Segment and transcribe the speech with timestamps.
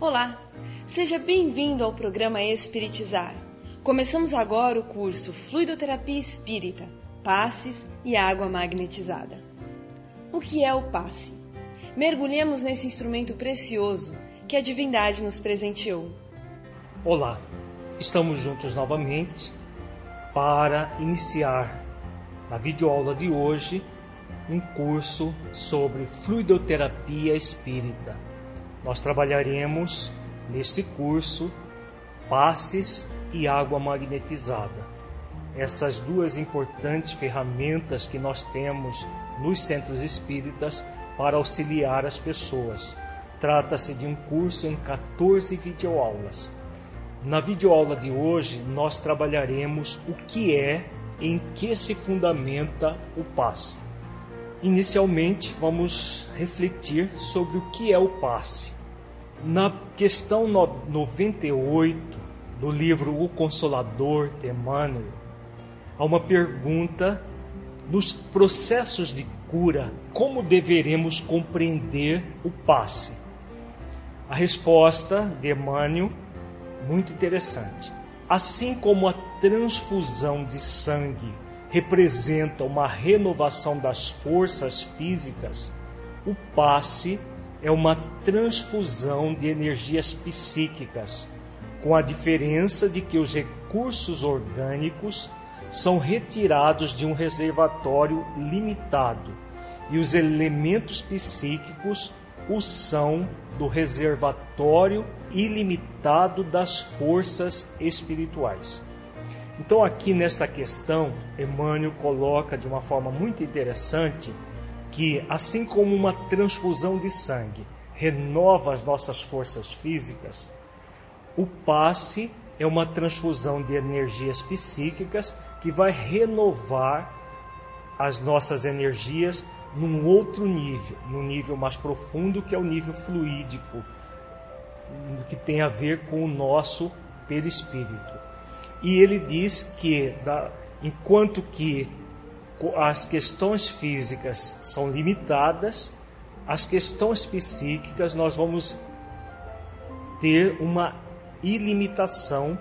[0.00, 0.40] Olá,
[0.86, 3.34] seja bem-vindo ao programa Espiritizar.
[3.82, 6.88] Começamos agora o curso Fluidoterapia Espírita,
[7.24, 9.42] Passes e Água Magnetizada.
[10.30, 11.34] O que é o passe?
[11.96, 14.14] Mergulhemos nesse instrumento precioso
[14.46, 16.12] que a divindade nos presenteou.
[17.04, 17.40] Olá,
[17.98, 19.52] estamos juntos novamente
[20.32, 21.84] para iniciar
[22.48, 23.82] na videoaula de hoje
[24.48, 28.27] um curso sobre fluidoterapia espírita.
[28.88, 30.10] Nós trabalharemos
[30.48, 31.52] neste curso
[32.26, 34.82] passes e água magnetizada.
[35.54, 39.06] Essas duas importantes ferramentas que nós temos
[39.42, 40.82] nos centros espíritas
[41.18, 42.96] para auxiliar as pessoas.
[43.38, 46.50] Trata-se de um curso em 14 videoaulas.
[47.22, 50.88] Na videoaula de hoje, nós trabalharemos o que é
[51.20, 53.76] em que se fundamenta o passe.
[54.62, 58.77] Inicialmente, vamos refletir sobre o que é o passe.
[59.44, 62.18] Na questão 98
[62.60, 65.12] do livro O Consolador de Emmanuel,
[65.96, 67.22] há uma pergunta
[67.88, 73.12] nos processos de cura, como deveremos compreender o passe?
[74.28, 76.10] A resposta de Emmanuel,
[76.88, 77.92] muito interessante.
[78.28, 81.32] Assim como a transfusão de sangue
[81.70, 85.72] representa uma renovação das forças físicas,
[86.26, 87.20] o passe
[87.62, 91.28] é uma transfusão de energias psíquicas,
[91.82, 95.30] com a diferença de que os recursos orgânicos
[95.70, 99.32] são retirados de um reservatório limitado
[99.90, 102.12] e os elementos psíquicos
[102.48, 108.82] o são do reservatório ilimitado das forças espirituais.
[109.58, 114.32] Então, aqui nesta questão, Emmanuel coloca de uma forma muito interessante
[114.98, 120.50] que, assim como uma transfusão de sangue renova as nossas forças físicas,
[121.36, 127.14] o passe é uma transfusão de energias psíquicas que vai renovar
[127.96, 133.84] as nossas energias num outro nível, num nível mais profundo, que é o nível fluídico,
[135.28, 136.90] que tem a ver com o nosso
[137.28, 138.18] perispírito.
[138.82, 140.50] E ele diz que, da,
[140.82, 141.88] enquanto que
[142.76, 145.94] as questões físicas são limitadas,
[146.46, 148.76] as questões psíquicas nós vamos
[150.20, 150.96] ter uma
[151.42, 152.58] ilimitação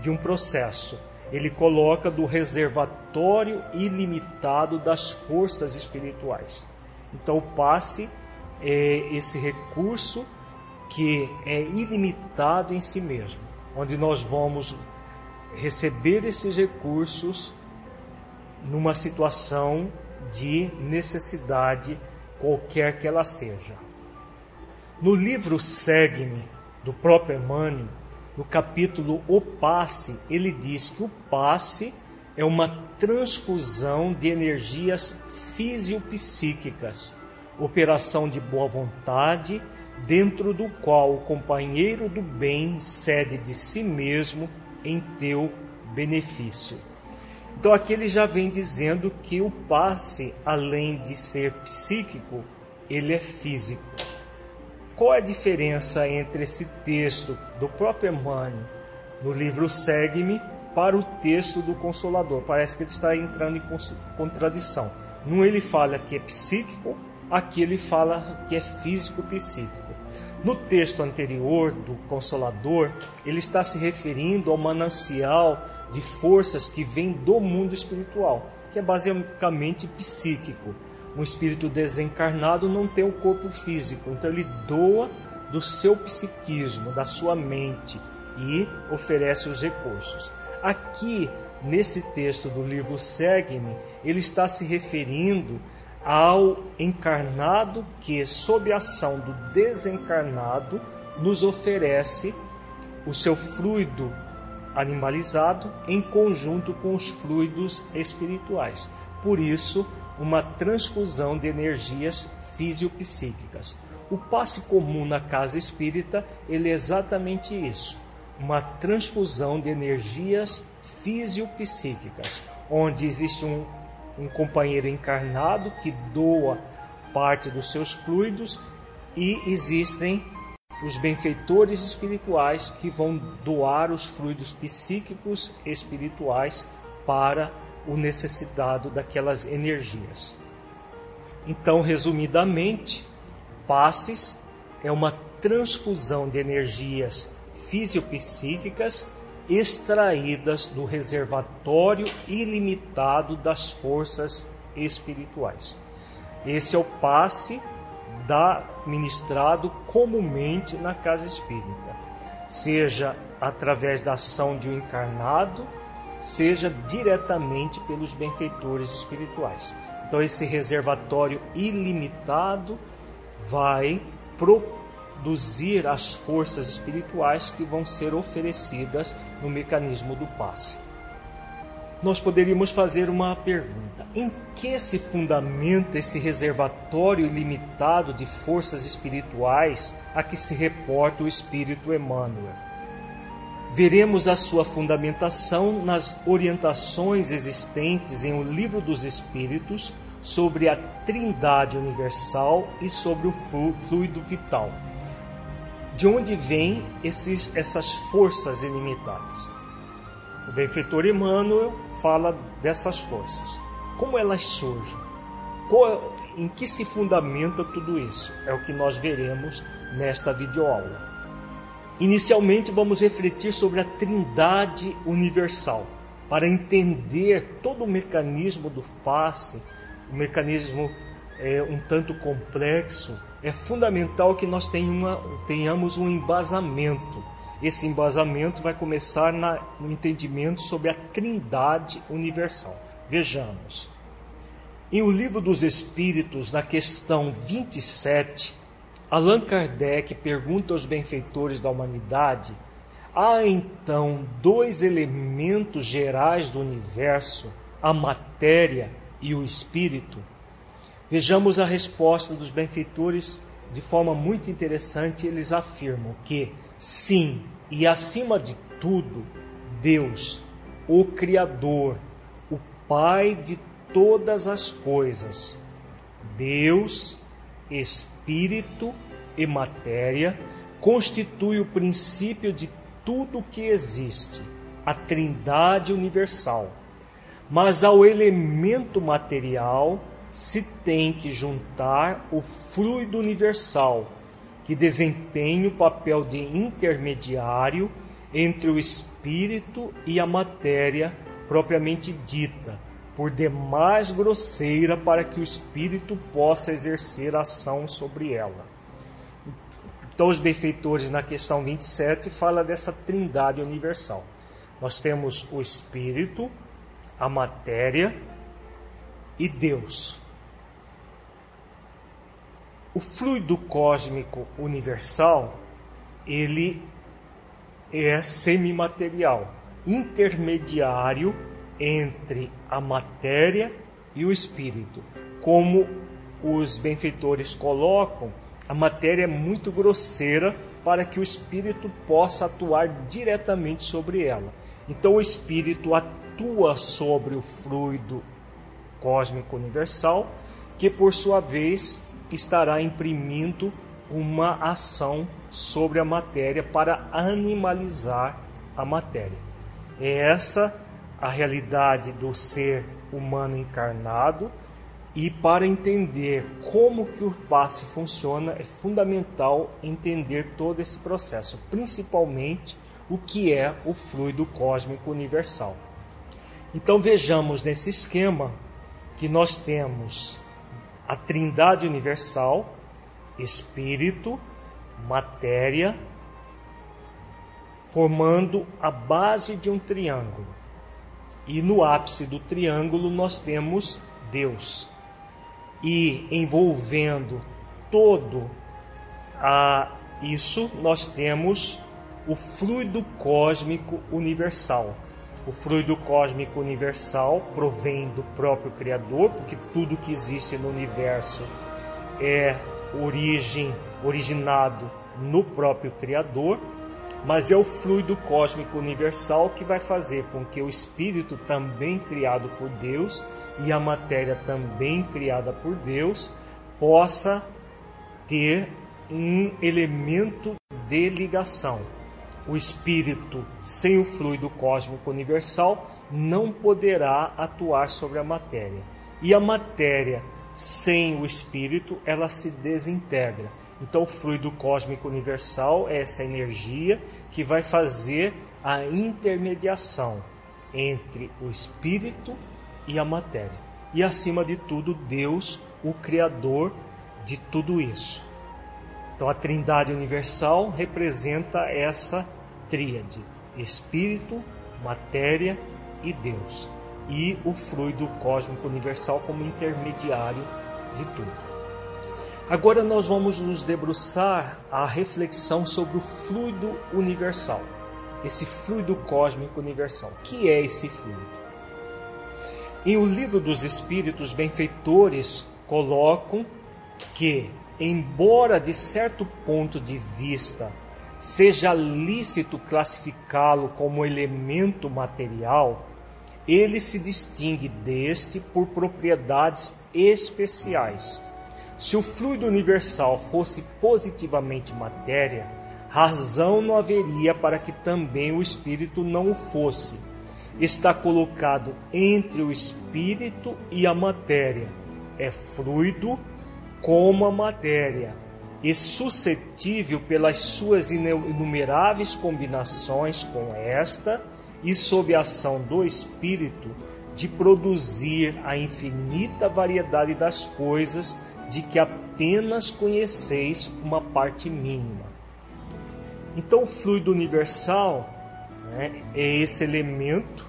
[0.00, 0.98] de um processo.
[1.30, 6.66] Ele coloca do reservatório ilimitado das forças espirituais.
[7.14, 8.08] Então, passe
[8.60, 10.24] é esse recurso
[10.88, 13.40] que é ilimitado em si mesmo,
[13.76, 14.76] onde nós vamos
[15.54, 17.54] receber esses recursos
[18.64, 19.90] numa situação
[20.30, 21.98] de necessidade,
[22.38, 23.74] qualquer que ela seja.
[25.00, 26.44] No livro Segue-me,
[26.84, 27.88] do próprio Emmanuel,
[28.36, 31.92] no capítulo O Passe, ele diz que o passe
[32.36, 35.14] é uma transfusão de energias
[35.54, 37.14] fisiopsíquicas,
[37.58, 39.62] operação de boa vontade,
[40.06, 44.48] dentro do qual o companheiro do bem cede de si mesmo
[44.84, 45.52] em teu
[45.94, 46.78] benefício.
[47.62, 52.42] Então aqui ele já vem dizendo que o passe, além de ser psíquico,
[52.90, 53.80] ele é físico.
[54.96, 58.64] Qual é a diferença entre esse texto do próprio Emmanuel
[59.22, 60.42] no livro Segue-me
[60.74, 62.42] para o texto do Consolador?
[62.42, 63.62] Parece que ele está entrando em
[64.16, 64.90] contradição.
[65.24, 66.98] Num ele fala que é psíquico,
[67.30, 69.81] aqui ele fala que é físico-psíquico.
[70.44, 72.90] No texto anterior do Consolador,
[73.24, 78.82] ele está se referindo ao manancial de forças que vem do mundo espiritual, que é
[78.82, 80.74] basicamente psíquico.
[81.16, 85.08] Um espírito desencarnado não tem o um corpo físico, então ele doa
[85.52, 88.00] do seu psiquismo, da sua mente
[88.38, 90.32] e oferece os recursos.
[90.60, 91.30] Aqui,
[91.62, 95.60] nesse texto do livro Segue-me, ele está se referindo
[96.04, 100.80] ao encarnado que, sob a ação do desencarnado,
[101.18, 102.34] nos oferece
[103.06, 104.12] o seu fluido
[104.74, 108.88] animalizado em conjunto com os fluidos espirituais.
[109.22, 109.86] Por isso,
[110.18, 113.76] uma transfusão de energias fisiopsíquicas.
[114.10, 117.98] O passe comum na casa espírita, ele é exatamente isso,
[118.38, 120.62] uma transfusão de energias
[121.02, 123.64] fisiopsíquicas, onde existe um
[124.18, 126.58] um companheiro encarnado que doa
[127.12, 128.58] parte dos seus fluidos
[129.16, 130.24] e existem
[130.84, 136.66] os benfeitores espirituais que vão doar os fluidos psíquicos espirituais
[137.06, 137.52] para
[137.86, 140.36] o necessitado daquelas energias.
[141.46, 143.06] Então, resumidamente,
[143.66, 144.38] passes
[144.82, 149.06] é uma transfusão de energias fisiopsíquicas
[149.48, 154.46] extraídas do reservatório ilimitado das forças
[154.76, 155.78] espirituais.
[156.46, 157.60] Esse é o passe
[158.26, 161.96] da ministrado comumente na casa espírita,
[162.48, 165.66] seja através da ação de um encarnado,
[166.20, 169.74] seja diretamente pelos benfeitores espirituais.
[170.06, 172.78] Então esse reservatório ilimitado
[173.48, 174.00] vai
[175.22, 180.76] produzir as forças espirituais que vão ser oferecidas no mecanismo do passe.
[182.02, 189.94] Nós poderíamos fazer uma pergunta: em que se fundamenta esse reservatório ilimitado de forças espirituais
[190.12, 192.54] a que se reporta o Espírito Emmanuel?
[193.72, 200.76] Veremos a sua fundamentação nas orientações existentes em O Livro dos Espíritos sobre a
[201.06, 204.70] Trindade Universal e sobre o fluido vital
[206.02, 209.48] de onde vêm esses, essas forças ilimitadas.
[210.48, 213.60] O benfeitor Emmanuel fala dessas forças.
[214.00, 214.98] Como elas surgem?
[215.68, 218.32] Qual, em que se fundamenta tudo isso?
[218.46, 219.64] É o que nós veremos
[219.96, 221.00] nesta videoaula.
[222.00, 225.86] Inicialmente, vamos refletir sobre a Trindade Universal,
[226.28, 229.62] para entender todo o mecanismo do passe,
[230.10, 230.90] o mecanismo
[231.42, 234.70] é, um tanto complexo é fundamental que nós
[235.46, 237.22] tenhamos um embasamento.
[237.60, 239.32] Esse embasamento vai começar
[239.80, 242.76] no entendimento sobre a Trindade Universal.
[243.10, 243.90] Vejamos.
[244.92, 248.54] Em O Livro dos Espíritos, na questão 27,
[249.10, 252.54] Allan Kardec pergunta aos benfeitores da humanidade:
[253.14, 257.52] há então dois elementos gerais do universo,
[257.82, 258.90] a matéria
[259.20, 260.18] e o espírito?
[261.12, 263.38] Vejamos a resposta dos benfeitores
[263.70, 265.26] de forma muito interessante.
[265.26, 269.22] Eles afirmam que, sim, e acima de tudo,
[269.82, 270.42] Deus,
[270.88, 271.98] o Criador,
[272.50, 273.58] o Pai de
[273.92, 275.54] todas as coisas,
[276.34, 277.20] Deus,
[277.70, 278.94] Espírito
[279.36, 280.40] e matéria,
[280.80, 282.70] constitui o princípio de
[283.04, 284.40] tudo que existe,
[284.86, 286.72] a Trindade universal.
[287.50, 290.00] Mas ao elemento material
[290.32, 294.10] se tem que juntar o fluido universal,
[294.64, 297.90] que desempenha o papel de intermediário
[298.32, 301.14] entre o espírito e a matéria
[301.46, 302.80] propriamente dita,
[303.14, 308.64] por demais grosseira para que o espírito possa exercer ação sobre ela.
[310.14, 314.24] Então, os benfeitores, na questão 27, fala dessa trindade universal.
[314.80, 316.50] Nós temos o espírito,
[317.20, 318.16] a matéria
[319.38, 320.21] e Deus.
[322.94, 325.58] O fluido cósmico universal,
[326.26, 326.82] ele
[327.90, 329.50] é semimaterial,
[329.86, 331.34] intermediário
[331.80, 333.72] entre a matéria
[334.14, 335.02] e o espírito.
[335.40, 335.88] Como
[336.44, 338.30] os benfeitores colocam,
[338.68, 340.54] a matéria é muito grosseira
[340.84, 344.52] para que o espírito possa atuar diretamente sobre ela.
[344.86, 348.22] Então o espírito atua sobre o fluido
[349.00, 350.30] cósmico universal,
[350.76, 352.02] que por sua vez
[352.34, 353.72] estará imprimindo
[354.10, 358.38] uma ação sobre a matéria para animalizar
[358.76, 359.38] a matéria.
[360.00, 360.74] É essa
[361.20, 364.50] a realidade do ser humano encarnado
[365.14, 372.76] e para entender como que o passe funciona é fundamental entender todo esse processo, principalmente
[373.10, 375.76] o que é o fluido cósmico universal.
[376.74, 378.52] Então vejamos nesse esquema
[379.18, 380.40] que nós temos
[381.12, 382.74] a Trindade universal,
[383.38, 384.40] espírito,
[385.06, 385.94] matéria,
[387.88, 390.46] formando a base de um triângulo.
[391.46, 394.00] E no ápice do triângulo nós temos
[394.30, 394.88] Deus.
[395.84, 397.42] E envolvendo
[397.90, 398.50] todo
[399.36, 401.78] a isso nós temos
[402.26, 404.96] o fluido cósmico universal,
[405.46, 411.42] o fluido cósmico universal provém do próprio Criador, porque tudo que existe no universo
[412.20, 412.56] é
[412.94, 416.58] origem, originado no próprio Criador,
[417.24, 422.48] mas é o fluido cósmico universal que vai fazer com que o espírito também criado
[422.58, 423.24] por Deus
[423.64, 426.32] e a matéria também criada por Deus
[426.78, 427.44] possa
[428.26, 428.68] ter
[429.10, 430.54] um elemento
[430.88, 431.80] de ligação
[432.46, 438.82] o espírito sem o fluido cósmico universal não poderá atuar sobre a matéria.
[439.20, 440.22] E a matéria
[440.54, 443.50] sem o espírito, ela se desintegra.
[443.80, 450.22] Então, o fluido cósmico universal é essa energia que vai fazer a intermediação
[450.72, 452.36] entre o espírito
[452.86, 453.58] e a matéria.
[453.94, 456.72] E acima de tudo, Deus, o Criador
[457.24, 458.24] de tudo isso.
[459.22, 462.26] Então, a Trindade Universal representa essa
[462.68, 463.24] tríade:
[463.56, 464.42] Espírito,
[464.82, 465.56] matéria
[466.02, 466.68] e Deus.
[467.08, 470.42] E o fluido cósmico universal como intermediário
[470.96, 471.30] de tudo.
[472.50, 477.62] Agora nós vamos nos debruçar a reflexão sobre o fluido universal,
[478.24, 480.10] esse fluido cósmico universal.
[480.18, 481.22] O que é esse fluido?
[482.84, 486.44] Em O Livro dos Espíritos, benfeitores colocam
[487.14, 487.48] que,
[487.78, 490.72] embora de certo ponto de vista
[491.18, 495.86] seja lícito classificá-lo como elemento material,
[496.46, 501.22] ele se distingue deste por propriedades especiais
[501.82, 505.48] se o fluido universal fosse positivamente matéria,
[505.88, 509.98] razão não haveria para que também o espírito não o fosse.
[510.60, 514.68] Está colocado entre o espírito e a matéria.
[515.18, 516.20] É fluido
[516.82, 518.14] como a matéria
[518.62, 524.22] e suscetível pelas suas inumeráveis combinações com esta
[524.62, 526.70] e sob a ação do espírito
[527.14, 531.16] de produzir a infinita variedade das coisas
[531.48, 535.12] de que apenas conheceis uma parte mínima.
[536.36, 538.08] Então, o fluido universal
[538.70, 540.48] né, é esse elemento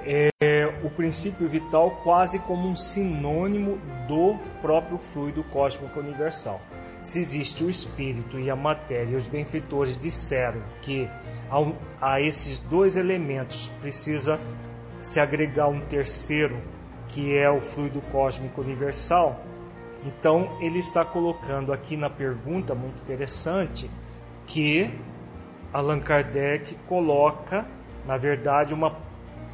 [0.04, 6.62] é o princípio vital quase como um sinônimo do próprio fluido cósmico universal.
[7.02, 11.10] se existe o espírito e a matéria, os benfeitores disseram que
[11.50, 14.40] a, a esses dois elementos precisa
[15.00, 16.60] se agregar um terceiro,
[17.08, 19.40] que é o fluido cósmico universal,
[20.08, 23.90] então ele está colocando aqui na pergunta muito interessante
[24.46, 24.90] que
[25.74, 27.68] Allan Kardec coloca,
[28.06, 28.98] na verdade, uma,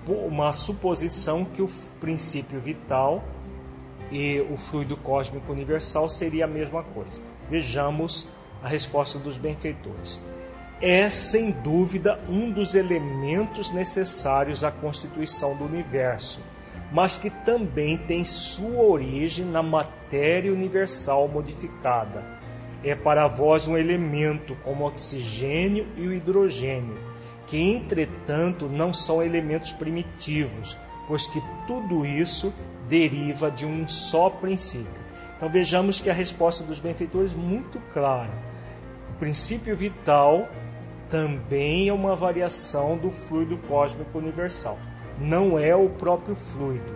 [0.08, 1.68] uma suposição que o
[2.00, 3.24] princípio vital
[4.12, 7.20] e o fluido cósmico universal seria a mesma coisa.
[7.50, 8.28] Vejamos
[8.62, 10.22] a resposta dos benfeitores.
[10.80, 16.42] É sem dúvida um dos elementos necessários à constituição do universo,
[16.94, 22.24] mas que também tem sua origem na matéria universal modificada.
[22.84, 26.96] É para vós um elemento como o oxigênio e o hidrogênio,
[27.48, 30.78] que entretanto não são elementos primitivos,
[31.08, 32.54] pois que tudo isso
[32.88, 35.02] deriva de um só princípio.
[35.36, 38.32] Então vejamos que a resposta dos benfeitores é muito clara.
[39.10, 40.48] O princípio vital
[41.10, 44.78] também é uma variação do fluido cósmico universal.
[45.24, 46.94] Não é o próprio fluido.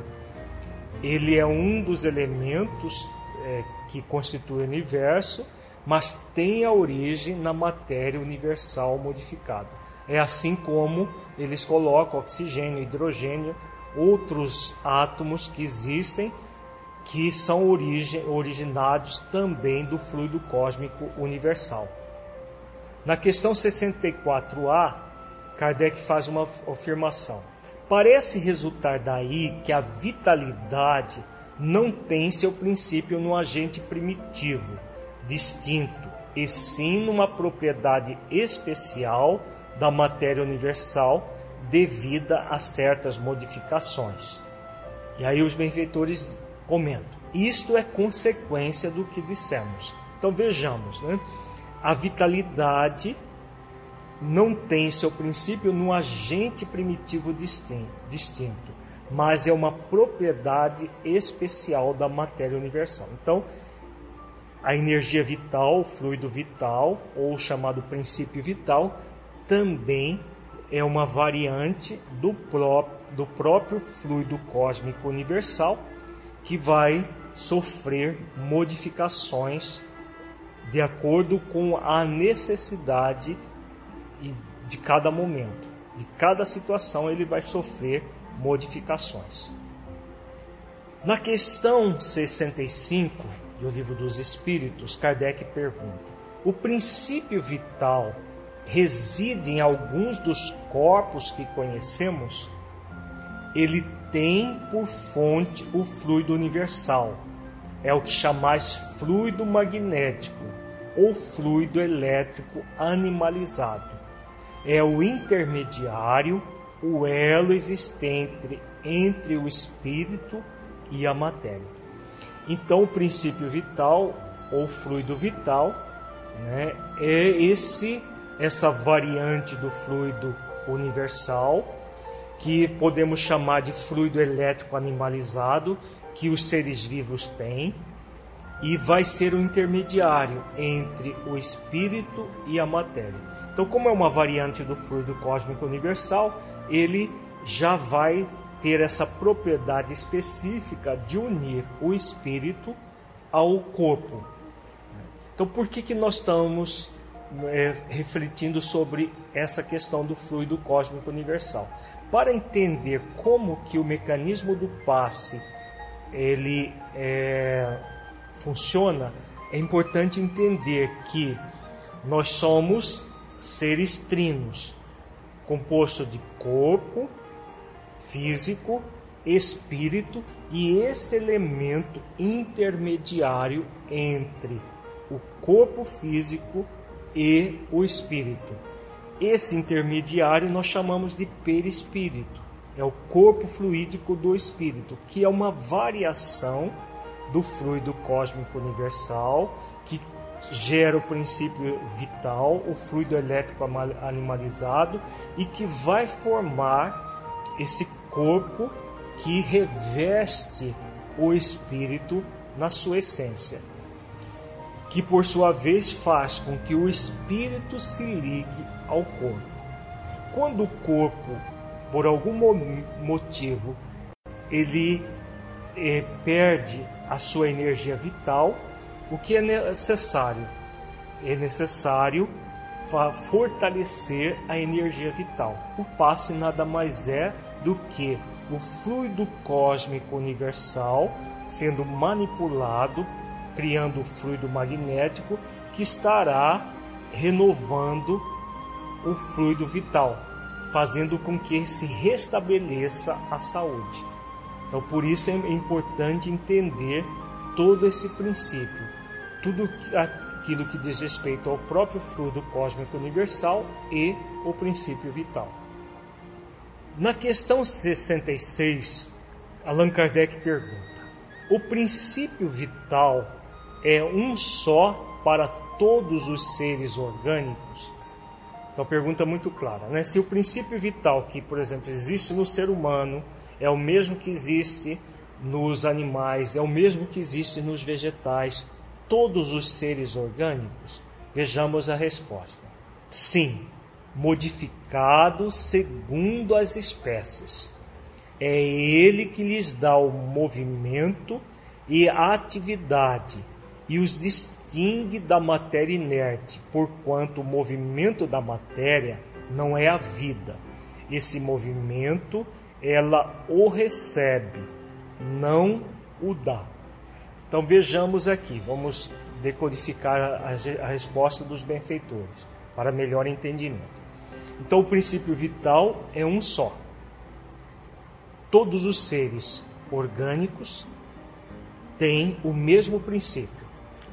[1.01, 3.09] Ele é um dos elementos
[3.45, 5.45] é, que constitui o universo,
[5.85, 9.69] mas tem a origem na matéria universal modificada.
[10.09, 13.55] É assim como eles colocam oxigênio, hidrogênio,
[13.95, 16.29] outros átomos que existem
[17.05, 21.87] que são origem, originados também do fluido cósmico universal.
[23.05, 24.95] Na questão 64A,
[25.57, 27.41] Kardec faz uma afirmação.
[27.89, 31.23] Parece resultar daí que a vitalidade
[31.59, 34.77] não tem seu princípio no agente primitivo,
[35.25, 39.41] distinto, e sim numa propriedade especial
[39.79, 41.33] da matéria universal
[41.69, 44.43] devida a certas modificações.
[45.17, 49.95] E aí os benfeitores comentam: isto é consequência do que dissemos.
[50.17, 51.19] Então vejamos, né?
[51.81, 53.15] a vitalidade
[54.21, 58.71] não tem seu princípio no agente primitivo distinto,
[59.11, 63.07] mas é uma propriedade especial da matéria universal.
[63.21, 63.43] Então,
[64.63, 68.99] a energia vital, o fluido vital, ou chamado princípio vital,
[69.47, 70.19] também
[70.71, 75.79] é uma variante do, pró do próprio fluido cósmico universal
[76.43, 79.81] que vai sofrer modificações
[80.71, 83.37] de acordo com a necessidade
[84.67, 85.67] de cada momento.
[85.95, 88.03] De cada situação ele vai sofrer
[88.37, 89.51] modificações.
[91.03, 93.23] Na questão 65
[93.59, 96.11] do Livro dos Espíritos, Kardec pergunta:
[96.43, 98.13] o princípio vital
[98.65, 102.51] reside em alguns dos corpos que conhecemos,
[103.55, 107.17] ele tem por fonte o fluido universal.
[107.83, 110.43] É o que chamais fluido magnético
[110.95, 113.96] ou fluido elétrico animalizado.
[114.67, 116.43] É o intermediário,
[116.83, 120.43] o elo existente entre o espírito
[120.91, 121.65] e a matéria.
[122.47, 124.13] Então, o princípio vital
[124.51, 125.73] ou fluido vital
[126.39, 128.03] né, é esse
[128.39, 130.35] essa variante do fluido
[130.67, 131.75] universal,
[132.39, 135.77] que podemos chamar de fluido elétrico animalizado,
[136.13, 137.73] que os seres vivos têm,
[138.61, 143.36] e vai ser o intermediário entre o espírito e a matéria.
[143.57, 146.39] Então, como é uma variante do fluido cósmico universal,
[146.69, 147.09] ele
[147.43, 148.29] já vai
[148.61, 152.75] ter essa propriedade específica de unir o espírito
[153.31, 154.23] ao corpo.
[155.33, 156.93] Então, por que, que nós estamos
[157.45, 161.67] é, refletindo sobre essa questão do fluido cósmico universal.
[162.11, 165.41] Para entender como que o mecanismo do passe
[166.13, 167.79] ele é,
[168.35, 169.11] funciona,
[169.51, 171.35] é importante entender que
[172.05, 173.03] nós somos
[173.39, 174.75] seres trinos,
[175.45, 177.09] composto de corpo,
[177.99, 178.81] físico,
[179.25, 184.61] espírito e esse elemento intermediário entre
[185.11, 186.65] o corpo físico
[187.15, 188.55] e o espírito.
[189.19, 192.41] Esse intermediário nós chamamos de perispírito.
[192.77, 196.71] É o corpo fluídico do espírito, que é uma variação
[197.33, 199.57] do fluido cósmico universal
[200.51, 203.63] gera o princípio vital, o fluido elétrico
[204.01, 205.01] animalizado
[205.37, 208.69] e que vai formar esse corpo
[209.17, 210.75] que reveste
[211.17, 212.23] o espírito
[212.55, 213.59] na sua essência
[214.89, 219.57] que por sua vez faz com que o espírito se ligue ao corpo.
[220.33, 221.31] Quando o corpo,
[221.91, 222.33] por algum
[223.01, 223.75] motivo,
[224.49, 225.05] ele
[225.75, 228.55] eh, perde a sua energia vital,
[229.11, 230.47] o que é necessário?
[231.23, 232.29] É necessário
[233.29, 235.57] fortalecer a energia vital.
[235.77, 238.17] O passe nada mais é do que
[238.49, 241.11] o fluido cósmico universal
[241.45, 243.05] sendo manipulado,
[243.55, 245.39] criando o fluido magnético
[245.73, 246.73] que estará
[247.11, 248.21] renovando
[249.05, 250.17] o fluido vital,
[250.71, 254.05] fazendo com que se restabeleça a saúde.
[254.67, 257.05] Então, por isso é importante entender
[257.55, 258.87] todo esse princípio,
[259.41, 265.51] tudo aquilo que diz respeito ao próprio fluido cósmico universal e o princípio vital.
[266.97, 269.09] Na questão 66,
[269.65, 271.01] Allan Kardec pergunta:
[271.49, 273.27] o princípio vital
[273.83, 277.93] é um só para todos os seres orgânicos?
[278.73, 280.03] Então, pergunta muito clara, né?
[280.03, 283.23] Se o princípio vital que, por exemplo, existe no ser humano
[283.59, 284.99] é o mesmo que existe
[285.41, 288.67] nos animais, é o mesmo que existe nos vegetais,
[289.07, 291.01] todos os seres orgânicos?
[291.33, 292.65] Vejamos a resposta.
[293.09, 293.67] Sim,
[294.15, 297.71] modificado segundo as espécies.
[298.39, 301.41] É ele que lhes dá o movimento
[301.87, 303.43] e a atividade
[303.89, 310.57] e os distingue da matéria inerte, porquanto o movimento da matéria não é a vida.
[311.09, 312.45] Esse movimento
[312.81, 314.61] ela o recebe,
[315.19, 315.83] não
[316.21, 316.65] o dá.
[317.47, 319.09] Então vejamos aqui, vamos
[319.41, 324.01] decodificar a, a resposta dos benfeitores para melhor entendimento.
[324.59, 326.75] Então o princípio vital é um só.
[328.51, 330.85] Todos os seres orgânicos
[331.97, 333.65] têm o mesmo princípio,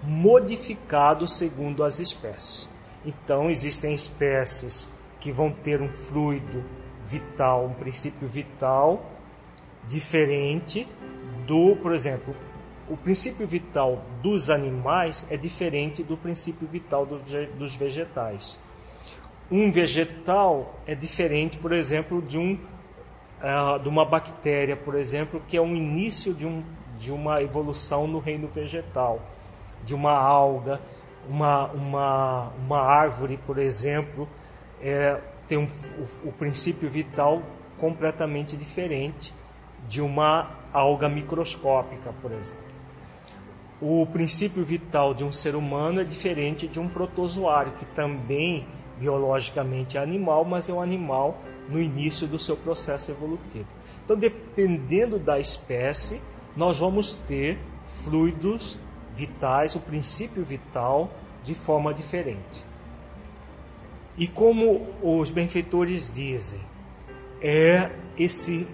[0.03, 2.69] modificado segundo as espécies.
[3.05, 6.65] Então existem espécies que vão ter um fluido
[7.05, 9.11] vital, um princípio vital
[9.87, 10.89] diferente
[11.47, 12.35] do, por exemplo,
[12.89, 18.61] o princípio vital dos animais é diferente do princípio vital dos vegetais.
[19.51, 25.57] Um vegetal é diferente, por exemplo, de, um, uh, de uma bactéria, por exemplo, que
[25.57, 26.63] é o início de, um,
[26.99, 29.21] de uma evolução no reino vegetal,
[29.85, 30.81] de uma alga,
[31.29, 34.29] uma, uma, uma árvore, por exemplo,
[34.81, 35.67] é, tem um,
[36.25, 37.43] o, o princípio vital
[37.79, 39.35] completamente diferente
[39.89, 42.64] de uma alga microscópica, por exemplo.
[43.81, 48.67] O princípio vital de um ser humano é diferente de um protozoário, que também
[48.99, 53.67] biologicamente é animal, mas é um animal no início do seu processo evolutivo.
[54.05, 56.21] Então, dependendo da espécie,
[56.57, 57.59] nós vamos ter
[58.05, 58.79] fluidos
[59.15, 61.11] vitais, o princípio vital,
[61.43, 62.65] de forma diferente.
[64.17, 66.61] E como os benfeitores dizem,
[67.43, 68.67] é esse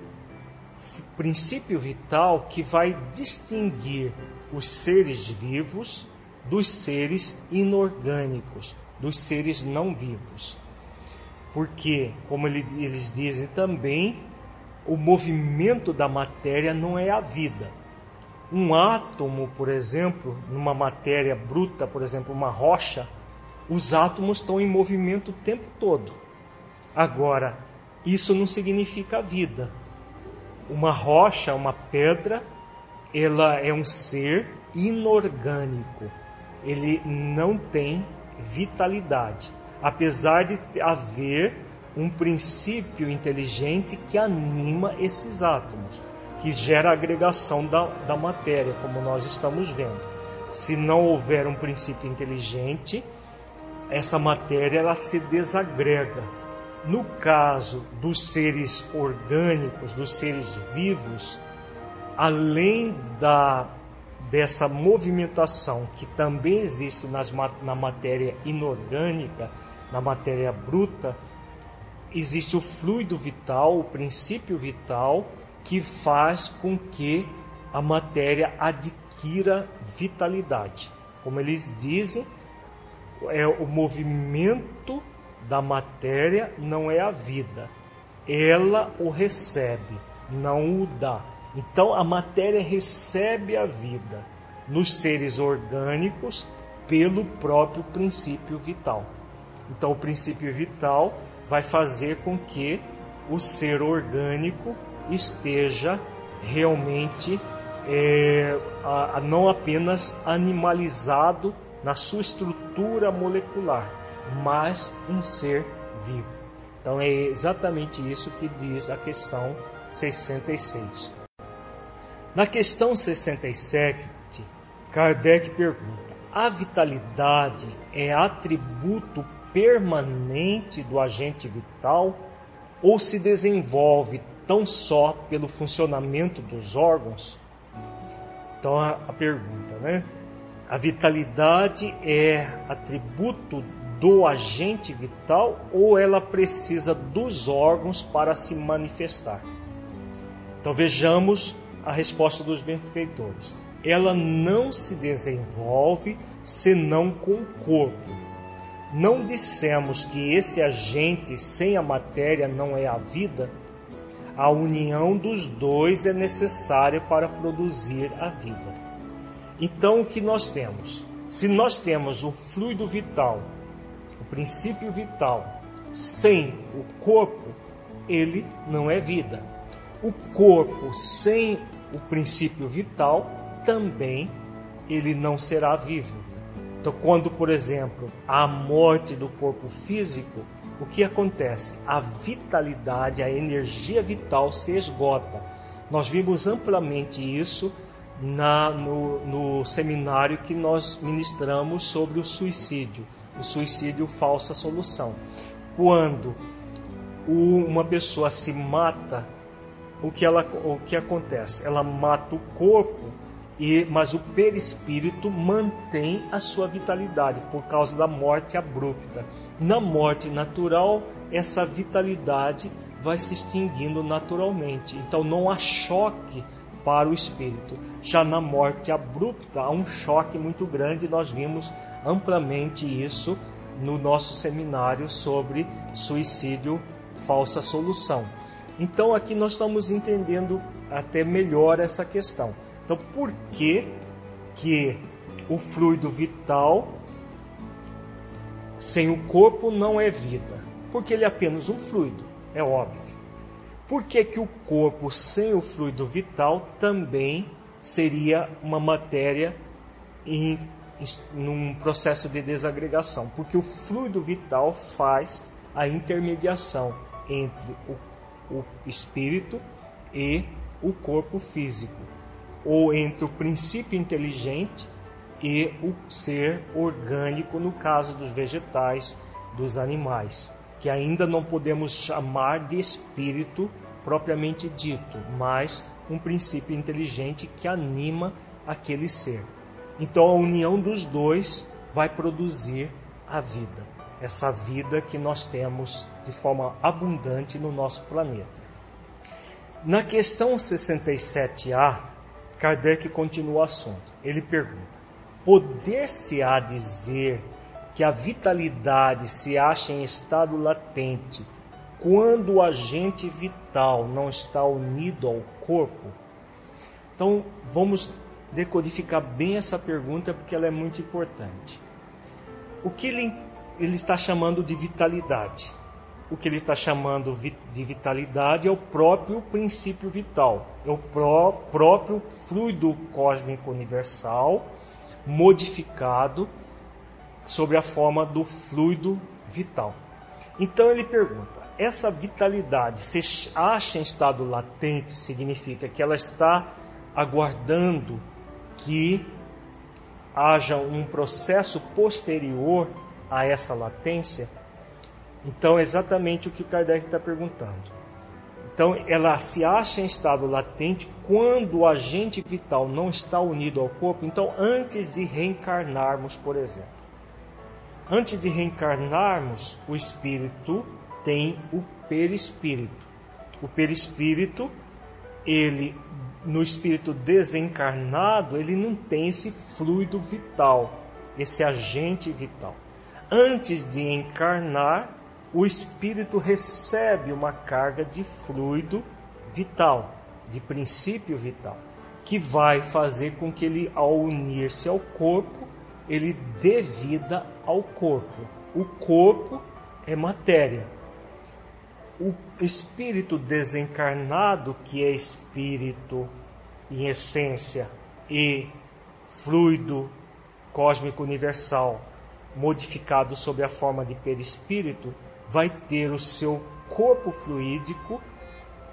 [1.17, 4.13] princípio vital que vai distinguir
[4.53, 6.07] os seres vivos
[6.45, 10.59] dos seres inorgânicos, dos seres não vivos.
[11.53, 14.23] Porque, como eles dizem também,
[14.87, 17.71] o movimento da matéria não é a vida.
[18.53, 23.09] Um átomo, por exemplo, numa matéria bruta, por exemplo, uma rocha,
[23.69, 26.13] os átomos estão em movimento o tempo todo.
[26.95, 27.59] Agora,
[28.05, 29.71] isso não significa vida.
[30.69, 32.43] Uma rocha, uma pedra,
[33.15, 36.11] ela é um ser inorgânico.
[36.63, 38.05] Ele não tem
[38.39, 41.55] vitalidade, apesar de haver
[41.97, 46.01] um princípio inteligente que anima esses átomos,
[46.41, 50.01] que gera a agregação da, da matéria, como nós estamos vendo.
[50.49, 53.05] Se não houver um princípio inteligente,
[53.91, 56.23] essa matéria ela se desagrega.
[56.85, 61.39] No caso dos seres orgânicos, dos seres vivos,
[62.21, 63.67] além da
[64.31, 69.51] dessa movimentação que também existe nas, na matéria inorgânica,
[69.91, 71.17] na matéria bruta,
[72.15, 75.27] existe o fluido vital, o princípio vital,
[75.65, 77.27] que faz com que
[77.73, 80.93] a matéria adquira vitalidade.
[81.25, 82.27] Como eles dizem,
[83.31, 85.03] é o movimento
[85.49, 87.71] da matéria não é a vida.
[88.29, 89.99] Ela o recebe,
[90.31, 91.40] não o dá.
[91.55, 94.25] Então a matéria recebe a vida
[94.69, 96.47] nos seres orgânicos
[96.87, 99.05] pelo próprio princípio vital.
[99.71, 101.15] Então o princípio vital
[101.49, 102.81] vai fazer com que
[103.29, 104.75] o ser orgânico
[105.11, 106.01] esteja
[106.43, 107.41] realmente
[107.89, 113.91] é, a, a não apenas animalizado na sua estrutura molecular,
[114.43, 115.65] mas um ser
[116.05, 116.27] vivo.
[116.81, 119.57] Então é exatamente isso que diz a questão
[119.89, 121.20] 66.
[122.35, 124.09] Na questão 67,
[124.93, 132.17] Kardec pergunta: a vitalidade é atributo permanente do agente vital
[132.81, 137.39] ou se desenvolve tão só pelo funcionamento dos órgãos?
[138.59, 140.05] Então a, a pergunta, né?
[140.69, 143.65] A vitalidade é atributo
[143.99, 149.43] do agente vital ou ela precisa dos órgãos para se manifestar?
[150.61, 153.57] Então vejamos a resposta dos benfeitores.
[153.85, 158.11] Ela não se desenvolve senão com o corpo.
[158.93, 163.49] Não dissemos que esse agente sem a matéria não é a vida?
[164.37, 168.75] A união dos dois é necessária para produzir a vida.
[169.61, 171.05] Então, o que nós temos?
[171.29, 173.41] Se nós temos o fluido vital,
[174.21, 175.63] o princípio vital,
[175.93, 177.55] sem o corpo,
[178.09, 179.43] ele não é vida.
[180.03, 181.59] O corpo sem
[181.93, 183.31] o princípio vital
[183.65, 184.31] também
[184.89, 186.17] ele não será vivo.
[186.81, 190.41] Então, quando, por exemplo, há a morte do corpo físico,
[190.81, 191.75] o que acontece?
[191.87, 195.43] A vitalidade, a energia vital se esgota.
[195.91, 197.71] Nós vimos amplamente isso
[198.21, 203.07] na, no, no seminário que nós ministramos sobre o suicídio,
[203.39, 205.15] o suicídio falsa solução.
[205.77, 206.35] Quando
[207.29, 209.27] uma pessoa se mata,
[210.03, 211.67] o que, ela, o que acontece?
[211.67, 213.11] Ela mata o corpo
[213.59, 219.25] e, mas o perispírito mantém a sua vitalidade por causa da morte abrupta.
[219.61, 222.71] Na morte natural, essa vitalidade
[223.03, 224.97] vai se extinguindo naturalmente.
[224.97, 226.43] Então não há choque
[226.85, 227.77] para o espírito.
[228.01, 231.07] Já na morte abrupta, há um choque muito grande.
[231.07, 231.71] Nós vimos
[232.05, 233.37] amplamente isso
[233.81, 236.81] no nosso seminário sobre suicídio
[237.27, 238.25] falsa solução.
[238.79, 242.55] Então aqui nós estamos entendendo até melhor essa questão.
[242.85, 243.87] Então, por que
[244.55, 244.99] que
[245.49, 246.89] o fluido vital
[248.79, 250.59] sem o corpo não é vida?
[250.91, 253.11] Porque ele é apenas um fluido, é óbvio.
[253.87, 257.49] Por que, que o corpo sem o fluido vital também
[257.81, 259.57] seria uma matéria
[260.27, 260.59] em
[261.33, 263.31] num processo de desagregação?
[263.35, 265.43] Porque o fluido vital faz
[265.75, 266.95] a intermediação
[267.29, 267.97] entre o,
[268.51, 269.61] o espírito
[270.13, 270.45] e
[270.83, 272.01] o corpo físico
[272.65, 274.89] ou entre o princípio inteligente
[275.43, 279.17] e o ser orgânico, no caso dos vegetais,
[279.57, 283.71] dos animais, que ainda não podemos chamar de espírito
[284.05, 288.33] propriamente dito, mas um princípio inteligente que anima
[288.67, 289.45] aquele ser.
[289.99, 292.91] Então a união dos dois vai produzir
[293.27, 293.87] a vida,
[294.21, 298.61] essa vida que nós temos de forma abundante no nosso planeta.
[299.85, 302.01] Na questão 67A,
[302.59, 304.13] Kardec continua o assunto.
[304.23, 304.99] Ele pergunta:
[305.45, 307.43] Poder-se-á dizer
[307.95, 311.45] que a vitalidade se acha em estado latente
[311.99, 316.09] quando o agente vital não está unido ao corpo?
[317.15, 318.13] Então, vamos
[318.53, 321.81] decodificar bem essa pergunta porque ela é muito importante.
[322.83, 323.33] O que ele,
[323.81, 325.73] ele está chamando de vitalidade?
[326.31, 327.37] o que ele está chamando
[327.73, 334.65] de vitalidade é o próprio princípio vital, é o pró próprio fluido cósmico universal
[335.27, 336.49] modificado
[337.45, 339.93] sobre a forma do fluido vital.
[340.59, 345.13] Então ele pergunta: essa vitalidade se acha em estado latente?
[345.13, 346.69] Significa que ela está
[347.15, 348.21] aguardando
[348.77, 349.27] que
[350.33, 352.87] haja um processo posterior
[353.31, 354.49] a essa latência?
[355.45, 358.01] Então, é exatamente o que Kardec está perguntando.
[358.73, 363.89] Então, ela se acha em estado latente quando o agente vital não está unido ao
[363.89, 364.25] corpo.
[364.25, 366.89] Então, antes de reencarnarmos, por exemplo.
[368.11, 370.85] Antes de reencarnarmos, o espírito
[371.25, 373.07] tem o perispírito.
[373.63, 374.71] O perispírito,
[375.47, 375.95] ele
[376.45, 380.99] no espírito desencarnado, ele não tem esse fluido vital,
[381.39, 382.75] esse agente vital.
[383.31, 385.15] Antes de encarnar,
[385.55, 389.05] o espírito recebe uma carga de fluido
[389.53, 390.15] vital,
[390.49, 391.77] de princípio vital,
[392.25, 395.69] que vai fazer com que ele, ao unir-se ao corpo,
[396.09, 398.49] ele dê vida ao corpo.
[398.75, 399.63] O corpo
[400.07, 400.85] é matéria.
[402.21, 406.29] O espírito desencarnado, que é espírito
[406.91, 407.89] em essência
[408.29, 408.67] e
[409.29, 410.11] fluido
[410.73, 412.01] cósmico universal,
[412.55, 415.15] modificado sob a forma de perispírito,
[415.49, 418.21] vai ter o seu corpo fluídico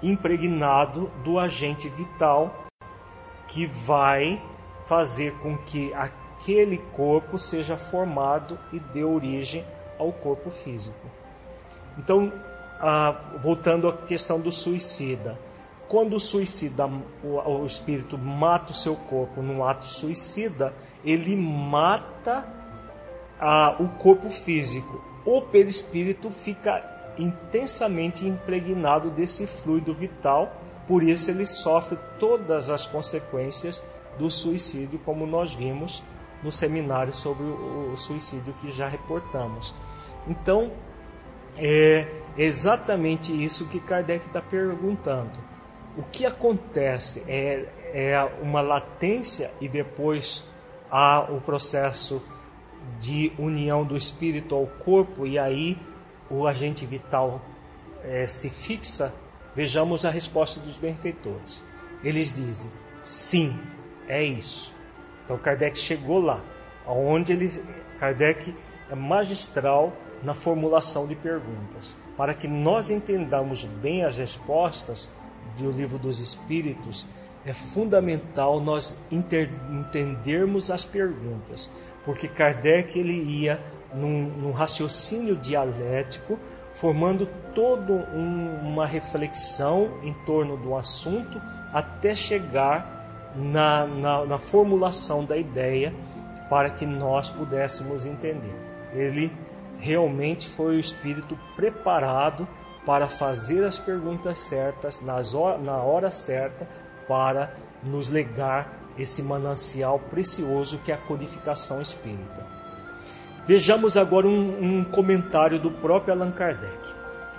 [0.02, 2.66] impregnado do agente vital
[3.48, 4.42] que vai
[4.84, 9.64] fazer com que aquele corpo seja formado e dê origem
[9.98, 11.06] ao corpo físico.
[11.98, 12.32] Então,
[12.80, 15.38] ah, voltando à questão do suicida,
[15.88, 16.86] quando o suicida,
[17.24, 22.46] o, o espírito mata o seu corpo num ato suicida, ele mata
[23.78, 25.02] o corpo físico.
[25.24, 30.52] O perispírito fica intensamente impregnado desse fluido vital,
[30.86, 33.82] por isso ele sofre todas as consequências
[34.18, 36.02] do suicídio, como nós vimos
[36.42, 39.74] no seminário sobre o suicídio que já reportamos.
[40.26, 40.72] Então,
[41.56, 45.38] é exatamente isso que Kardec está perguntando.
[45.96, 50.44] O que acontece é, é uma latência e depois
[50.90, 52.22] há o processo
[52.98, 55.78] de união do espírito ao corpo e aí
[56.30, 57.40] o agente vital
[58.02, 59.12] é, se fixa,
[59.54, 61.64] vejamos a resposta dos benfeitores.
[62.02, 62.70] Eles dizem:
[63.02, 63.58] sim,
[64.06, 64.74] é isso.
[65.24, 66.42] Então Kardec chegou lá,
[66.86, 67.50] onde ele
[67.98, 68.54] Kardec
[68.90, 71.96] é magistral na formulação de perguntas.
[72.16, 75.10] Para que nós entendamos bem as respostas
[75.56, 77.06] do livro dos Espíritos,
[77.44, 81.70] é fundamental nós entendermos as perguntas,
[82.08, 83.60] porque Kardec ele ia
[83.92, 86.38] num, num raciocínio dialético,
[86.72, 91.38] formando toda um, uma reflexão em torno do assunto
[91.70, 95.92] até chegar na, na, na formulação da ideia
[96.48, 98.56] para que nós pudéssemos entender.
[98.94, 99.30] Ele
[99.78, 102.48] realmente foi o espírito preparado
[102.86, 106.66] para fazer as perguntas certas nas, na hora certa
[107.06, 107.52] para
[107.82, 112.44] nos legar esse manancial precioso que é a codificação espírita.
[113.46, 116.92] Vejamos agora um, um comentário do próprio Allan Kardec.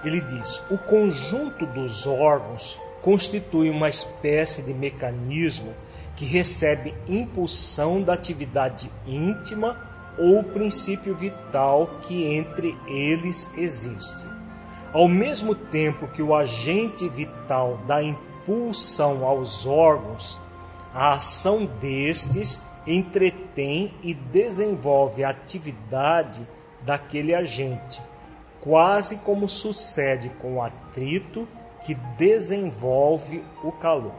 [0.03, 5.73] Ele diz: o conjunto dos órgãos constitui uma espécie de mecanismo
[6.15, 9.77] que recebe impulsão da atividade íntima
[10.17, 14.25] ou princípio vital que entre eles existe.
[14.91, 20.41] Ao mesmo tempo que o agente vital dá impulsão aos órgãos,
[20.93, 26.45] a ação destes entretém e desenvolve a atividade
[26.81, 28.01] daquele agente,
[28.61, 31.47] quase como sucede com o atrito
[31.83, 34.15] que desenvolve o calor.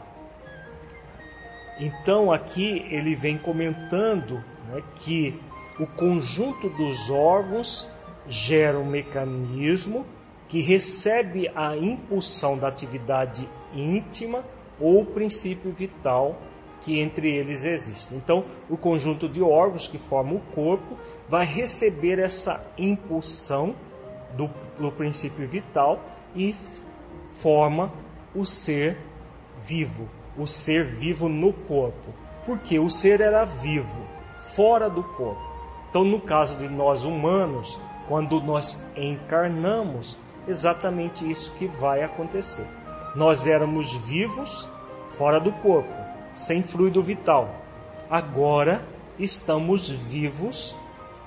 [1.78, 5.40] Então aqui ele vem comentando né, que
[5.78, 7.88] o conjunto dos órgãos
[8.28, 10.04] gera um mecanismo
[10.46, 14.44] que recebe a impulsão da atividade íntima
[14.78, 16.36] ou princípio vital
[16.80, 18.14] que entre eles existe.
[18.14, 20.96] Então, o conjunto de órgãos que forma o corpo
[21.28, 23.74] vai receber essa impulsão
[24.36, 26.00] do, do princípio vital
[26.34, 26.54] e
[27.32, 27.92] forma
[28.34, 28.96] o ser
[29.62, 32.14] vivo, o ser vivo no corpo.
[32.46, 34.06] Porque o ser era vivo,
[34.38, 35.50] fora do corpo.
[35.88, 40.16] Então, no caso de nós humanos, quando nós encarnamos,
[40.46, 42.66] exatamente isso que vai acontecer.
[43.14, 44.68] Nós éramos vivos
[45.06, 45.92] fora do corpo,
[46.32, 47.54] sem fluido vital.
[48.08, 48.84] Agora
[49.18, 50.76] estamos vivos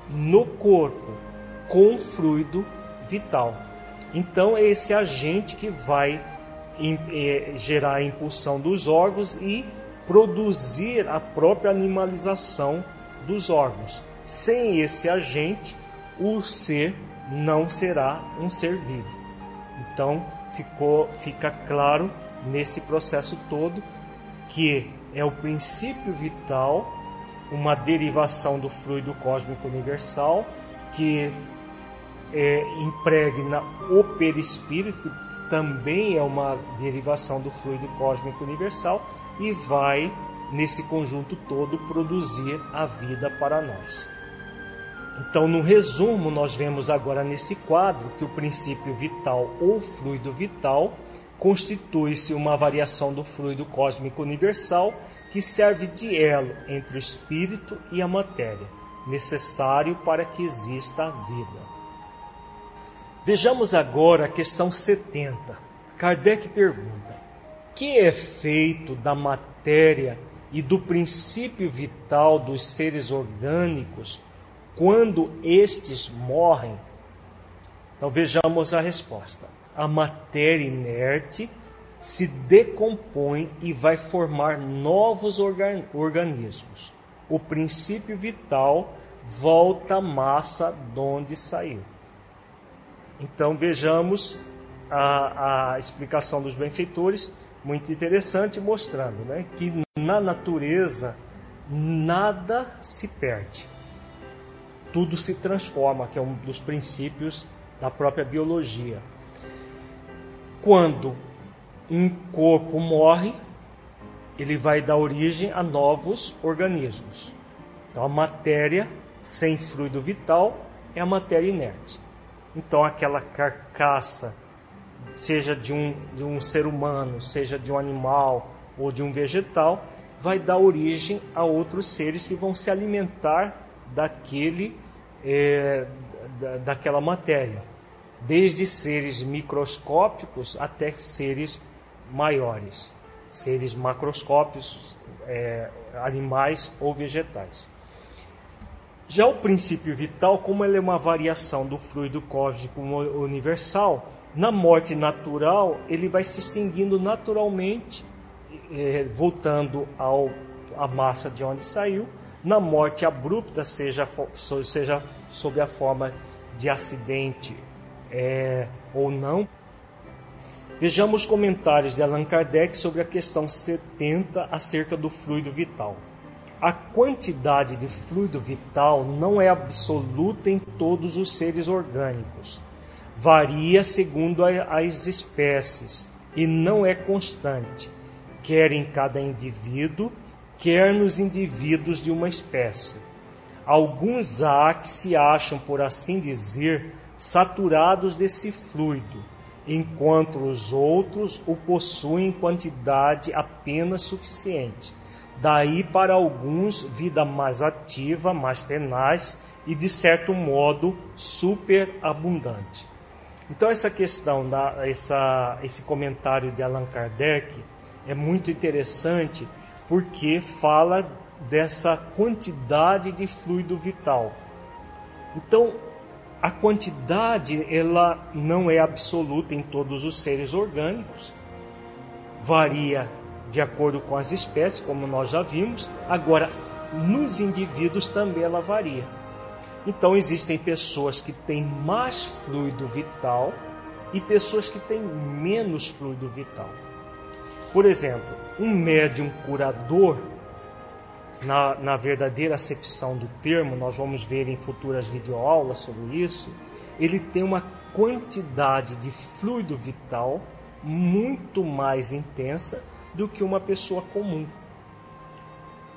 [0.09, 1.13] no corpo,
[1.69, 2.65] com fluido
[3.07, 3.55] vital.
[4.13, 6.23] Então é esse agente que vai
[7.11, 9.65] é, gerar a impulsão dos órgãos e
[10.07, 12.83] produzir a própria animalização
[13.25, 14.03] dos órgãos.
[14.25, 15.75] Sem esse agente,
[16.19, 16.95] o ser
[17.31, 19.23] não será um ser vivo.
[19.79, 20.25] Então,
[20.55, 22.11] ficou, fica claro
[22.45, 23.81] nesse processo todo
[24.49, 26.91] que é o princípio vital,
[27.51, 30.45] uma derivação do fluido cósmico universal
[30.91, 31.31] que
[32.33, 39.05] é, impregna o perispírito, que também é uma derivação do fluido cósmico universal,
[39.39, 40.11] e vai,
[40.51, 44.07] nesse conjunto todo, produzir a vida para nós.
[45.19, 50.93] Então, no resumo, nós vemos agora nesse quadro que o princípio vital ou fluido vital
[51.39, 54.93] constitui-se uma variação do fluido cósmico universal
[55.31, 58.67] que serve de elo entre o espírito e a matéria,
[59.07, 61.59] necessário para que exista a vida.
[63.25, 65.57] Vejamos agora a questão 70.
[65.97, 67.15] Kardec pergunta:
[67.75, 70.19] que é feito da matéria
[70.51, 74.21] e do princípio vital dos seres orgânicos
[74.75, 76.77] quando estes morrem?
[77.97, 79.47] Então vejamos a resposta.
[79.75, 81.49] A matéria inerte
[81.99, 86.93] se decompõe e vai formar novos organismos.
[87.29, 88.93] O princípio vital
[89.23, 91.81] volta à massa de onde saiu.
[93.19, 94.39] Então vejamos
[94.91, 97.31] a, a explicação dos benfeitores,
[97.63, 101.15] muito interessante, mostrando né, que na natureza
[101.69, 103.67] nada se perde.
[104.91, 107.47] Tudo se transforma, que é um dos princípios
[107.79, 109.01] da própria biologia.
[110.63, 111.13] Quando
[111.91, 113.33] um corpo morre,
[114.39, 117.33] ele vai dar origem a novos organismos.
[117.91, 118.87] Então, a matéria
[119.21, 121.99] sem fluido vital é a matéria inerte.
[122.55, 124.33] Então, aquela carcaça,
[125.17, 129.83] seja de um, de um ser humano, seja de um animal ou de um vegetal,
[130.19, 134.79] vai dar origem a outros seres que vão se alimentar daquele,
[135.25, 135.85] é,
[136.63, 137.61] daquela matéria,
[138.25, 141.61] desde seres microscópicos até seres
[142.11, 142.93] maiores
[143.33, 144.95] seres macroscópicos,
[145.27, 147.69] é, animais ou vegetais.
[149.07, 154.95] Já o princípio vital, como ele é uma variação do fluido cósmico universal, na morte
[154.95, 158.05] natural ele vai se extinguindo naturalmente,
[158.71, 160.29] é, voltando ao,
[160.77, 162.07] à massa de onde saiu.
[162.43, 164.07] Na morte abrupta, seja,
[164.63, 166.13] seja sob a forma
[166.57, 167.55] de acidente
[168.13, 169.47] é, ou não,
[170.79, 175.95] Vejamos comentários de Allan Kardec sobre a questão 70 acerca do fluido vital.
[176.59, 182.59] A quantidade de fluido vital não é absoluta em todos os seres orgânicos.
[183.15, 187.89] Varia segundo as espécies e não é constante,
[188.41, 190.11] quer em cada indivíduo,
[190.57, 192.97] quer nos indivíduos de uma espécie.
[193.65, 199.23] Alguns há que se acham, por assim dizer, saturados desse fluido
[199.67, 204.93] enquanto os outros o possuem em quantidade apenas suficiente.
[205.41, 212.87] Daí para alguns vida mais ativa, mais tenaz e de certo modo superabundante.
[213.49, 217.63] Então essa questão da essa, esse comentário de Allan Kardec
[218.07, 219.47] é muito interessante
[219.87, 221.09] porque fala
[221.49, 224.31] dessa quantidade de fluido vital.
[225.35, 225.73] Então
[226.43, 231.33] a quantidade ela não é absoluta em todos os seres orgânicos,
[232.41, 233.09] varia
[233.49, 235.89] de acordo com as espécies, como nós já vimos.
[236.09, 236.49] Agora,
[236.91, 239.07] nos indivíduos também ela varia.
[239.87, 243.53] Então, existem pessoas que têm mais fluido vital
[244.11, 246.69] e pessoas que têm menos fluido vital.
[247.71, 250.17] Por exemplo, um médium curador
[251.45, 256.49] na, na verdadeira acepção do termo, nós vamos ver em futuras videoaulas sobre isso,
[256.99, 257.61] ele tem uma
[257.93, 260.41] quantidade de fluido vital
[260.81, 262.83] muito mais intensa
[263.13, 264.45] do que uma pessoa comum.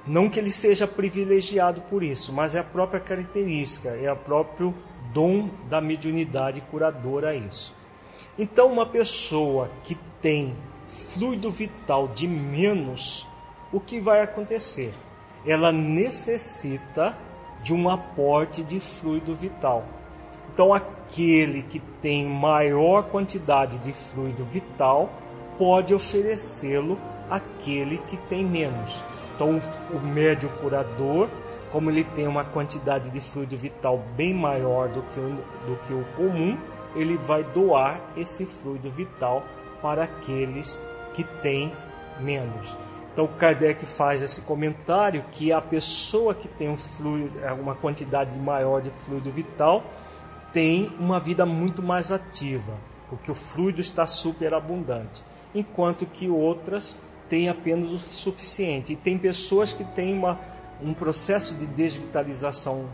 [0.07, 4.73] Não que ele seja privilegiado por isso, mas é a própria característica, é o próprio
[5.13, 7.75] dom da mediunidade curadora isso.
[8.39, 10.55] Então, uma pessoa que tem
[10.87, 13.27] fluido vital de menos,
[13.73, 14.95] o que vai acontecer?
[15.47, 17.17] Ela necessita
[17.63, 19.85] de um aporte de fluido vital.
[20.53, 25.11] Então, aquele que tem maior quantidade de fluido vital
[25.59, 26.99] pode oferecê-lo
[27.31, 29.03] àquele que tem menos.
[29.35, 29.61] Então,
[29.93, 31.29] o médio curador,
[31.71, 35.29] como ele tem uma quantidade de fluido vital bem maior do que o,
[35.67, 36.57] do que o comum,
[36.95, 39.45] ele vai doar esse fluido vital
[39.83, 40.81] para aqueles
[41.13, 41.73] que têm
[42.21, 42.77] menos.
[43.17, 48.39] Então Kardec faz esse comentário que a pessoa que tem um fluido, é, uma quantidade
[48.39, 49.83] maior de fluido vital
[50.53, 52.75] tem uma vida muito mais ativa,
[53.09, 56.95] porque o fluido está superabundante, enquanto que outras
[57.27, 58.93] têm apenas o suficiente.
[58.93, 60.39] E tem pessoas que têm uma,
[60.83, 62.85] um processo de desvitalização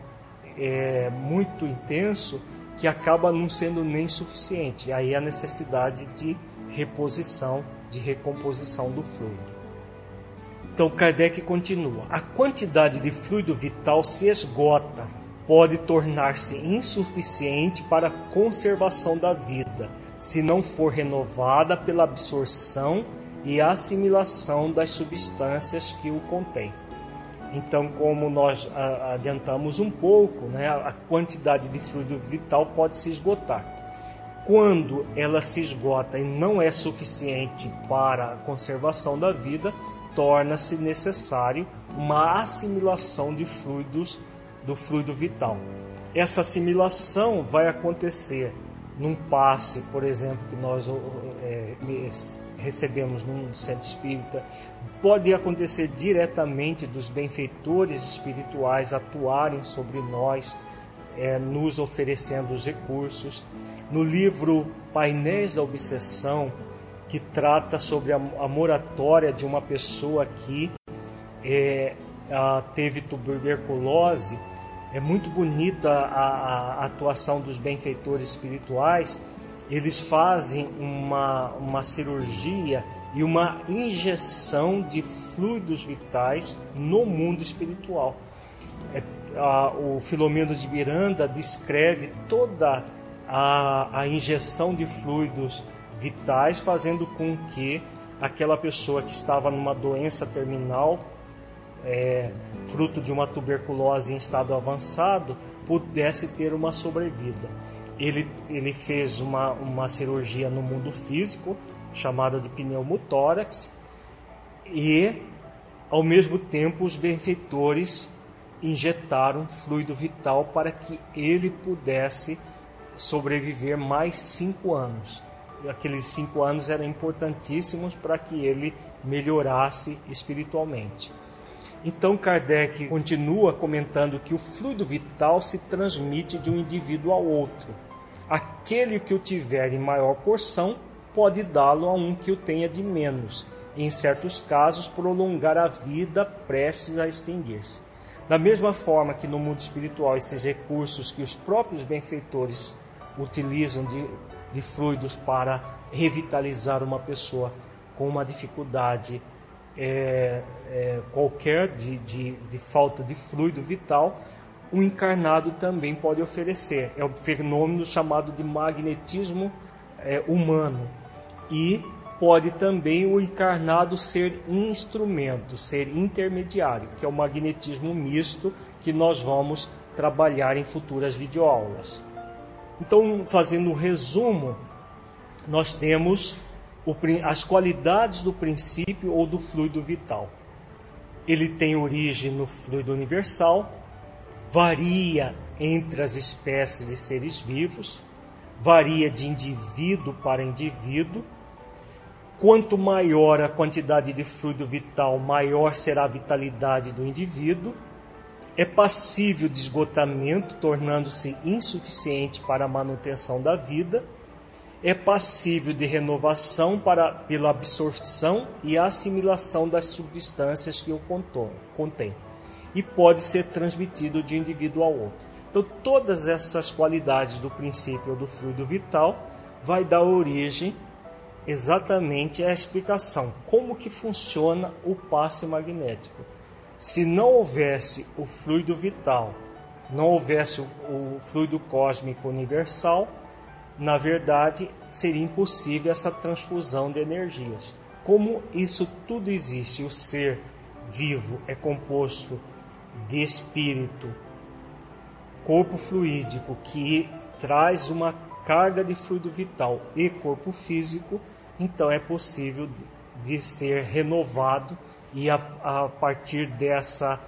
[0.57, 2.41] é, muito intenso
[2.79, 4.93] que acaba não sendo nem suficiente.
[4.93, 6.37] Aí a necessidade de
[6.69, 9.52] reposição, de recomposição do fluido.
[10.75, 15.07] Então Kardec continua: a quantidade de fluido vital se esgota,
[15.47, 23.05] pode tornar-se insuficiente para a conservação da vida, se não for renovada pela absorção
[23.45, 26.73] e assimilação das substâncias que o contêm.
[27.53, 28.71] Então, como nós
[29.13, 33.63] adiantamos um pouco, né, a quantidade de fluido vital pode se esgotar.
[34.47, 39.73] Quando ela se esgota e não é suficiente para a conservação da vida,
[40.15, 44.19] torna-se necessário uma assimilação de fluidos
[44.67, 45.57] do fluido vital.
[46.15, 48.53] Essa assimilação vai acontecer
[48.99, 50.87] num passe, por exemplo, que nós
[51.43, 51.75] é,
[52.59, 54.45] recebemos num centro espírita,
[55.01, 60.57] pode acontecer diretamente dos benfeitores espirituais atuarem sobre nós,
[61.17, 63.45] é, nos oferecendo os recursos.
[63.91, 66.53] No livro Painéis da Obsessão,
[67.13, 70.73] que trata sobre a, a moratória de uma pessoa que
[71.45, 71.95] é,
[72.31, 74.39] ah, teve tuberculose,
[74.95, 79.21] é muito bonita a, a, atuação dos benfeitores espirituais.
[79.71, 82.83] Eles fazem uma, uma cirurgia
[83.15, 88.17] e uma injeção de fluidos vitais no mundo espiritual.
[88.95, 89.03] É,
[89.37, 92.83] a, o Filomeno de Miranda descreve toda
[93.29, 95.63] a, a injeção de fluidos
[96.03, 97.81] vitais, fazendo com que
[98.21, 100.99] aquela pessoa que estava numa doença terminal,
[101.85, 102.31] é,
[102.67, 105.37] fruto de uma tuberculose em estado avançado,
[105.67, 107.49] pudesse ter uma sobrevida.
[107.99, 111.57] Ele, ele fez uma, uma cirurgia no mundo físico,
[111.93, 113.73] chamada de pneumotórax,
[114.67, 115.23] e
[115.89, 118.11] ao mesmo tempo os benfeitores
[118.63, 122.39] injetaram fluido vital para que ele pudesse
[122.97, 125.23] sobreviver mais cinco anos.
[125.69, 131.13] Aqueles cinco anos eram importantíssimos para que ele melhorasse espiritualmente.
[131.85, 137.75] Então Kardec continua comentando que o fluido vital se transmite de um indivíduo ao outro.
[138.29, 140.77] Aquele que o tiver em maior porção
[141.15, 143.47] pode dá-lo a um que o tenha de menos,
[143.77, 147.83] e em certos casos prolongar a vida prestes a extinguir-se.
[148.29, 152.77] Da mesma forma que no mundo espiritual esses recursos que os próprios benfeitores
[153.19, 154.07] utilizam de,
[154.53, 157.53] de fluidos para revitalizar uma pessoa
[157.97, 159.21] com uma dificuldade
[159.77, 164.21] é, é, qualquer de, de, de, falta de fluido vital,
[164.73, 166.93] o encarnado também pode oferecer.
[166.97, 169.53] É o fenômeno chamado de magnetismo
[169.99, 170.89] é, humano.
[171.51, 171.85] E
[172.19, 179.21] pode também o encarnado ser instrumento, ser intermediário, que é o magnetismo misto que nós
[179.21, 182.03] vamos trabalhar em futuras videoaulas.
[182.83, 184.57] Então, fazendo um resumo,
[185.47, 186.37] nós temos
[187.23, 190.29] as qualidades do princípio ou do fluido vital.
[191.29, 193.71] Ele tem origem no fluido universal,
[194.51, 198.03] varia entre as espécies de seres vivos,
[198.61, 201.23] varia de indivíduo para indivíduo.
[202.41, 207.73] Quanto maior a quantidade de fluido vital, maior será a vitalidade do indivíduo
[208.57, 214.05] é passível de esgotamento, tornando-se insuficiente para a manutenção da vida,
[214.83, 221.01] é passível de renovação para, pela absorção e assimilação das substâncias que o
[221.77, 222.15] contém,
[222.75, 225.27] e pode ser transmitido de indivíduo ao outro.
[225.51, 229.31] Então, todas essas qualidades do princípio do fluido vital
[229.63, 230.75] vai dar origem
[231.47, 236.23] exatamente à explicação como que funciona o passe magnético
[236.83, 239.33] se não houvesse o fluido vital,
[239.89, 243.07] não houvesse o, fluido cósmico universal,
[243.79, 247.73] na verdade seria impossível essa transfusão de energias.
[248.03, 250.41] Como isso tudo existe, o ser
[250.91, 252.41] vivo é composto
[253.09, 254.13] de espírito,
[255.47, 257.09] corpo fluídico que
[257.39, 258.13] traz uma
[258.45, 261.21] carga de fluido vital e corpo físico,
[261.61, 262.69] então é possível
[263.25, 264.77] de ser renovado
[265.13, 267.21] e a, a partir dessa